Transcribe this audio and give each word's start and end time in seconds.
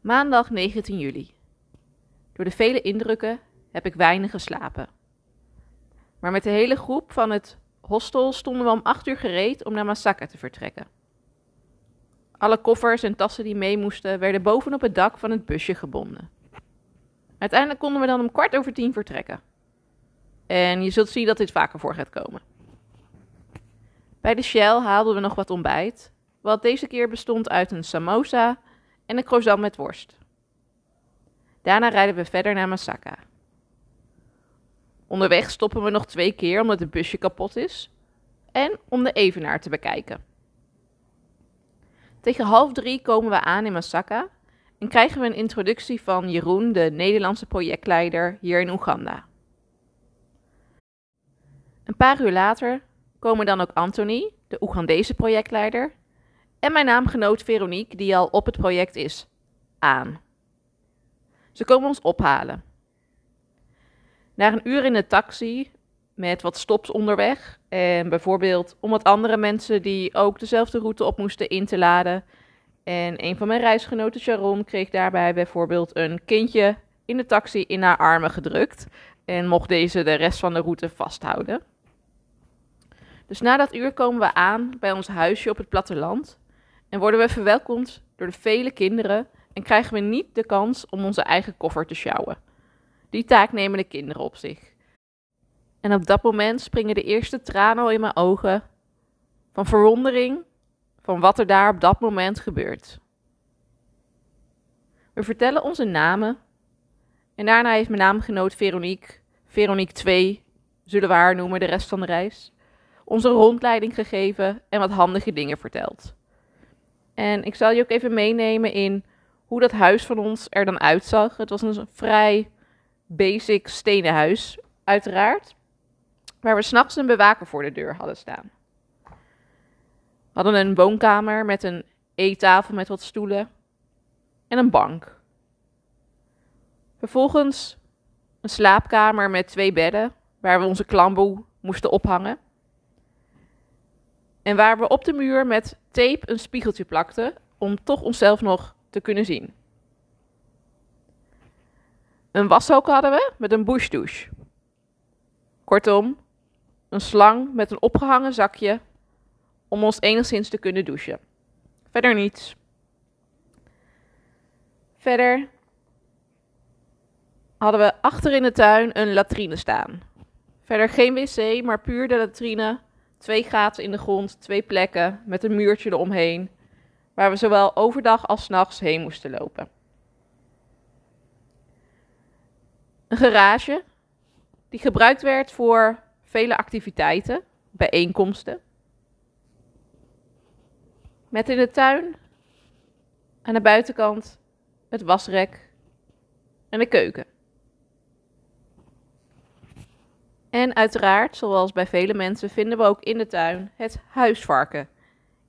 Maandag 0.00 0.50
19 0.50 0.98
juli. 0.98 1.34
Door 2.32 2.44
de 2.44 2.50
vele 2.50 2.80
indrukken 2.80 3.40
heb 3.72 3.86
ik 3.86 3.94
weinig 3.94 4.30
geslapen. 4.30 4.88
Maar 6.20 6.30
met 6.30 6.42
de 6.42 6.50
hele 6.50 6.76
groep 6.76 7.12
van 7.12 7.30
het 7.30 7.58
hostel 7.80 8.32
stonden 8.32 8.64
we 8.64 8.70
om 8.70 8.80
8 8.82 9.06
uur 9.06 9.16
gereed 9.16 9.64
om 9.64 9.72
naar 9.72 9.84
Masaka 9.84 10.26
te 10.26 10.38
vertrekken. 10.38 10.86
Alle 12.38 12.56
koffers 12.56 13.02
en 13.02 13.16
tassen 13.16 13.44
die 13.44 13.54
mee 13.54 13.78
moesten 13.78 14.18
werden 14.18 14.42
bovenop 14.42 14.80
het 14.80 14.94
dak 14.94 15.18
van 15.18 15.30
het 15.30 15.46
busje 15.46 15.74
gebonden. 15.74 16.30
Uiteindelijk 17.38 17.80
konden 17.80 18.00
we 18.00 18.06
dan 18.06 18.20
om 18.20 18.32
kwart 18.32 18.56
over 18.56 18.72
tien 18.72 18.92
vertrekken. 18.92 19.40
En 20.46 20.82
je 20.82 20.90
zult 20.90 21.08
zien 21.08 21.26
dat 21.26 21.36
dit 21.36 21.52
vaker 21.52 21.78
voor 21.78 21.94
gaat 21.94 22.10
komen. 22.10 22.40
Bij 24.20 24.34
de 24.34 24.42
Shell 24.42 24.78
haalden 24.78 25.14
we 25.14 25.20
nog 25.20 25.34
wat 25.34 25.50
ontbijt, 25.50 26.12
wat 26.40 26.62
deze 26.62 26.86
keer 26.86 27.08
bestond 27.08 27.48
uit 27.48 27.70
een 27.70 27.84
samosa 27.84 28.58
en 29.10 29.16
een 29.16 29.24
croissant 29.24 29.60
met 29.60 29.76
worst. 29.76 30.18
Daarna 31.62 31.88
rijden 31.88 32.14
we 32.14 32.24
verder 32.24 32.54
naar 32.54 32.68
Masaka. 32.68 33.18
Onderweg 35.06 35.50
stoppen 35.50 35.82
we 35.82 35.90
nog 35.90 36.06
twee 36.06 36.32
keer 36.32 36.60
omdat 36.60 36.80
het 36.80 36.90
busje 36.90 37.16
kapot 37.16 37.56
is 37.56 37.90
en 38.52 38.78
om 38.88 39.04
de 39.04 39.12
evenaar 39.12 39.60
te 39.60 39.68
bekijken. 39.68 40.24
Tegen 42.20 42.44
half 42.44 42.72
drie 42.72 43.02
komen 43.02 43.30
we 43.30 43.40
aan 43.40 43.66
in 43.66 43.72
Masaka 43.72 44.28
en 44.78 44.88
krijgen 44.88 45.20
we 45.20 45.26
een 45.26 45.34
introductie 45.34 46.02
van 46.02 46.30
Jeroen, 46.30 46.72
de 46.72 46.90
Nederlandse 46.92 47.46
projectleider 47.46 48.38
hier 48.40 48.60
in 48.60 48.70
Oeganda. 48.70 49.24
Een 51.84 51.96
paar 51.96 52.20
uur 52.20 52.32
later 52.32 52.82
komen 53.18 53.46
dan 53.46 53.60
ook 53.60 53.70
Anthony, 53.74 54.30
de 54.48 54.56
Oegandese 54.60 55.14
projectleider, 55.14 55.92
en 56.60 56.72
mijn 56.72 56.86
naamgenoot 56.86 57.42
Veronique, 57.42 57.96
die 57.96 58.16
al 58.16 58.26
op 58.26 58.46
het 58.46 58.56
project 58.56 58.96
is, 58.96 59.28
aan. 59.78 60.20
Ze 61.52 61.64
komen 61.64 61.88
ons 61.88 62.00
ophalen. 62.00 62.62
Na 64.34 64.52
een 64.52 64.68
uur 64.68 64.84
in 64.84 64.92
de 64.92 65.06
taxi, 65.06 65.70
met 66.14 66.42
wat 66.42 66.56
stops 66.56 66.90
onderweg, 66.90 67.58
en 67.68 68.08
bijvoorbeeld 68.08 68.76
om 68.80 68.90
wat 68.90 69.04
andere 69.04 69.36
mensen 69.36 69.82
die 69.82 70.14
ook 70.14 70.38
dezelfde 70.38 70.78
route 70.78 71.04
op 71.04 71.18
moesten 71.18 71.48
in 71.48 71.66
te 71.66 71.78
laden. 71.78 72.24
En 72.84 73.24
een 73.24 73.36
van 73.36 73.48
mijn 73.48 73.60
reisgenoten, 73.60 74.20
Sharon, 74.20 74.64
kreeg 74.64 74.90
daarbij 74.90 75.34
bijvoorbeeld 75.34 75.96
een 75.96 76.20
kindje 76.24 76.76
in 77.04 77.16
de 77.16 77.26
taxi 77.26 77.64
in 77.66 77.82
haar 77.82 77.96
armen 77.96 78.30
gedrukt 78.30 78.86
en 79.24 79.48
mocht 79.48 79.68
deze 79.68 80.02
de 80.02 80.14
rest 80.14 80.38
van 80.38 80.54
de 80.54 80.60
route 80.60 80.88
vasthouden. 80.88 81.62
Dus 83.26 83.40
na 83.40 83.56
dat 83.56 83.74
uur 83.74 83.92
komen 83.92 84.20
we 84.20 84.34
aan 84.34 84.76
bij 84.80 84.92
ons 84.92 85.08
huisje 85.08 85.50
op 85.50 85.56
het 85.56 85.68
platteland 85.68 86.39
en 86.90 86.98
worden 86.98 87.20
we 87.20 87.28
verwelkomd 87.28 88.02
door 88.16 88.26
de 88.26 88.32
vele 88.32 88.70
kinderen 88.70 89.28
en 89.52 89.62
krijgen 89.62 89.94
we 89.94 90.00
niet 90.00 90.34
de 90.34 90.44
kans 90.44 90.86
om 90.86 91.04
onze 91.04 91.22
eigen 91.22 91.56
koffer 91.56 91.86
te 91.86 91.94
sjouwen. 91.94 92.38
Die 93.10 93.24
taak 93.24 93.52
nemen 93.52 93.78
de 93.78 93.84
kinderen 93.84 94.22
op 94.22 94.36
zich. 94.36 94.72
En 95.80 95.94
op 95.94 96.06
dat 96.06 96.22
moment 96.22 96.60
springen 96.60 96.94
de 96.94 97.02
eerste 97.02 97.42
tranen 97.42 97.84
al 97.84 97.90
in 97.90 98.00
mijn 98.00 98.16
ogen 98.16 98.62
van 99.52 99.66
verwondering 99.66 100.42
van 101.02 101.20
wat 101.20 101.38
er 101.38 101.46
daar 101.46 101.74
op 101.74 101.80
dat 101.80 102.00
moment 102.00 102.40
gebeurt. 102.40 102.98
We 105.12 105.22
vertellen 105.22 105.62
onze 105.62 105.84
namen 105.84 106.38
en 107.34 107.46
daarna 107.46 107.72
heeft 107.72 107.88
mijn 107.88 108.00
naamgenoot 108.00 108.54
Veronique, 108.54 109.18
Veronique 109.46 109.92
2, 109.92 110.42
zullen 110.84 111.08
we 111.08 111.14
haar 111.14 111.34
noemen 111.34 111.60
de 111.60 111.66
rest 111.66 111.88
van 111.88 112.00
de 112.00 112.06
reis, 112.06 112.52
onze 113.04 113.28
rondleiding 113.28 113.94
gegeven 113.94 114.62
en 114.68 114.80
wat 114.80 114.90
handige 114.90 115.32
dingen 115.32 115.58
verteld. 115.58 116.14
En 117.20 117.44
ik 117.44 117.54
zal 117.54 117.70
je 117.70 117.82
ook 117.82 117.90
even 117.90 118.14
meenemen 118.14 118.72
in 118.72 119.04
hoe 119.46 119.60
dat 119.60 119.72
huis 119.72 120.06
van 120.06 120.18
ons 120.18 120.46
er 120.50 120.64
dan 120.64 120.80
uitzag. 120.80 121.36
Het 121.36 121.50
was 121.50 121.62
een 121.62 121.88
vrij 121.90 122.50
basic 123.06 123.68
stenen 123.68 124.12
huis, 124.12 124.58
uiteraard. 124.84 125.54
Waar 126.40 126.54
we 126.54 126.62
s'nachts 126.62 126.96
een 126.96 127.06
bewaker 127.06 127.46
voor 127.46 127.62
de 127.62 127.72
deur 127.72 127.94
hadden 127.94 128.16
staan. 128.16 128.50
We 130.32 130.40
hadden 130.40 130.54
een 130.54 130.74
woonkamer 130.74 131.44
met 131.44 131.62
een 131.62 131.84
eettafel 132.14 132.74
met 132.74 132.88
wat 132.88 133.02
stoelen 133.02 133.50
en 134.48 134.58
een 134.58 134.70
bank. 134.70 135.16
Vervolgens 136.98 137.76
een 138.40 138.48
slaapkamer 138.48 139.30
met 139.30 139.46
twee 139.46 139.72
bedden 139.72 140.14
waar 140.38 140.60
we 140.60 140.66
onze 140.66 140.84
klamboe 140.84 141.44
moesten 141.60 141.90
ophangen. 141.90 142.38
En 144.42 144.56
waar 144.56 144.78
we 144.78 144.88
op 144.88 145.04
de 145.04 145.12
muur 145.12 145.46
met 145.46 145.76
tape 145.90 146.30
een 146.30 146.38
spiegeltje 146.38 146.84
plakten 146.84 147.34
om 147.58 147.84
toch 147.84 148.02
onszelf 148.02 148.40
nog 148.40 148.74
te 148.90 149.00
kunnen 149.00 149.24
zien. 149.24 149.54
Een 152.30 152.48
washok 152.48 152.86
hadden 152.86 153.10
we 153.10 153.32
met 153.36 153.52
een 153.52 153.64
bushdouche. 153.64 154.28
Kortom, 155.64 156.18
een 156.88 157.00
slang 157.00 157.54
met 157.54 157.70
een 157.70 157.82
opgehangen 157.82 158.34
zakje 158.34 158.80
om 159.68 159.84
ons 159.84 160.00
enigszins 160.00 160.48
te 160.48 160.58
kunnen 160.58 160.84
douchen. 160.84 161.18
Verder 161.90 162.14
niets. 162.14 162.56
Verder 164.96 165.48
hadden 167.58 167.80
we 167.80 167.92
achter 168.00 168.32
in 168.32 168.42
de 168.42 168.52
tuin 168.52 168.98
een 168.98 169.12
latrine 169.12 169.56
staan. 169.56 170.02
Verder 170.64 170.88
geen 170.88 171.14
wc, 171.14 171.64
maar 171.64 171.80
puur 171.80 172.08
de 172.08 172.16
latrine. 172.16 172.78
Twee 173.20 173.42
gaten 173.42 173.84
in 173.84 173.90
de 173.90 173.98
grond, 173.98 174.40
twee 174.40 174.62
plekken 174.62 175.22
met 175.26 175.44
een 175.44 175.54
muurtje 175.54 175.90
eromheen, 175.90 176.50
waar 177.14 177.30
we 177.30 177.36
zowel 177.36 177.76
overdag 177.76 178.26
als 178.26 178.48
nachts 178.48 178.80
heen 178.80 179.02
moesten 179.02 179.30
lopen. 179.30 179.68
Een 183.08 183.16
garage 183.16 183.84
die 184.68 184.80
gebruikt 184.80 185.22
werd 185.22 185.52
voor 185.52 186.02
vele 186.22 186.56
activiteiten, 186.56 187.42
bijeenkomsten. 187.70 188.60
Met 191.28 191.48
in 191.48 191.56
de 191.56 191.70
tuin 191.70 192.14
aan 193.42 193.54
de 193.54 193.60
buitenkant 193.60 194.38
het 194.88 195.02
wasrek 195.02 195.70
en 196.68 196.78
de 196.78 196.86
keuken. 196.86 197.24
En 200.50 200.76
uiteraard, 200.76 201.36
zoals 201.36 201.72
bij 201.72 201.86
vele 201.86 202.14
mensen, 202.14 202.50
vinden 202.50 202.78
we 202.78 202.84
ook 202.84 203.02
in 203.02 203.18
de 203.18 203.26
tuin 203.26 203.70
het 203.76 204.00
huisvarken. 204.08 204.88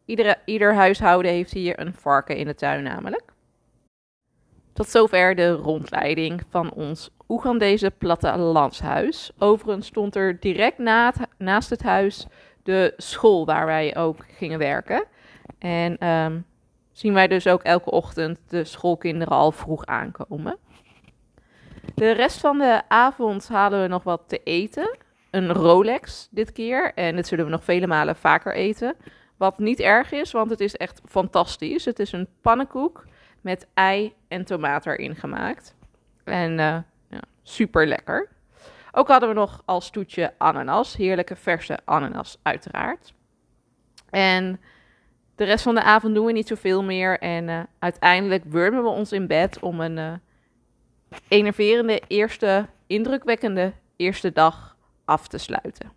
Iedere, 0.06 0.38
ieder 0.46 0.76
huishouden 0.76 1.32
heeft 1.32 1.52
hier 1.52 1.80
een 1.80 1.94
varken 1.94 2.38
in 2.38 2.46
de 2.46 2.56
tuin 2.56 2.84
namelijk. 2.84 3.24
Tot 4.74 4.90
zover 4.90 5.36
de 5.36 5.52
rondleiding 5.52 6.44
van 6.50 6.74
ons 6.74 7.10
Oegandese 7.30 7.92
plattelandshuis. 7.92 9.32
Overigens 9.38 9.88
stond 9.88 10.16
er 10.16 10.40
direct 10.40 10.78
na 10.78 11.14
naast 11.38 11.70
het 11.70 11.84
huis 11.84 12.28
de 12.64 12.94
school 12.98 13.46
waar 13.46 13.66
wij 13.66 13.96
ook 13.98 14.26
gingen 14.38 14.60
werken. 14.60 15.06
En 15.60 16.08
um, 16.08 16.46
zien 16.92 17.14
wij 17.14 17.28
dus 17.28 17.48
ook 17.48 17.64
elke 17.64 17.92
ochtend 17.92 18.40
de 18.48 18.64
schoolkinderen 18.64 19.34
al 19.34 19.52
vroeg 19.52 19.86
aankomen. 19.86 20.58
De 22.02 22.12
rest 22.12 22.40
van 22.40 22.58
de 22.58 22.82
avond 22.88 23.48
halen 23.48 23.82
we 23.82 23.88
nog 23.88 24.04
wat 24.04 24.24
te 24.28 24.44
eten. 24.44 24.98
Een 25.32 25.54
Rolex 25.54 26.28
dit 26.32 26.52
keer. 26.52 26.94
En 26.94 27.16
dit 27.16 27.28
zullen 27.28 27.46
we 27.46 27.52
nog 27.52 27.64
vele 27.64 27.88
malen 27.88 28.16
vaker 28.16 28.56
eten. 28.56 28.96
Wat 29.38 29.60
niet 29.60 29.80
erg 29.80 30.12
is, 30.12 30.32
want 30.32 30.50
het 30.50 30.60
is 30.60 30.76
echt 30.76 31.02
fantastisch. 31.06 31.86
Het 31.86 32.00
is 32.00 32.12
een 32.12 32.28
pannenkoek 32.42 33.06
met 33.42 33.68
ei 33.74 34.14
en 34.28 34.46
tomaat 34.46 34.86
erin 34.86 35.16
gemaakt. 35.16 35.76
En 36.24 36.52
uh, 36.52 36.58
ja, 37.10 37.22
super 37.44 37.88
lekker. 37.88 38.30
Ook 38.92 39.08
hadden 39.08 39.30
we 39.30 39.36
nog 39.36 39.62
als 39.66 39.90
toetje 39.90 40.34
ananas. 40.38 40.96
Heerlijke 40.96 41.36
verse 41.36 41.80
ananas, 41.86 42.38
uiteraard. 42.42 43.14
En 44.10 44.60
de 45.36 45.44
rest 45.44 45.64
van 45.64 45.76
de 45.76 45.84
avond 45.84 46.16
doen 46.16 46.26
we 46.26 46.32
niet 46.32 46.48
zoveel 46.48 46.84
meer. 46.84 47.20
En 47.20 47.48
uh, 47.48 47.60
uiteindelijk 47.80 48.44
wurmen 48.48 48.84
we 48.84 48.90
ons 48.90 49.12
in 49.12 49.28
bed 49.28 49.60
om 49.60 49.80
een 49.80 49.98
uh, 49.98 50.14
enerverende 51.28 52.02
eerste, 52.08 52.68
indrukwekkende 52.88 53.74
eerste 53.98 54.32
dag 54.32 54.76
af 55.06 55.28
te 55.28 55.38
sluiten. 55.38 55.92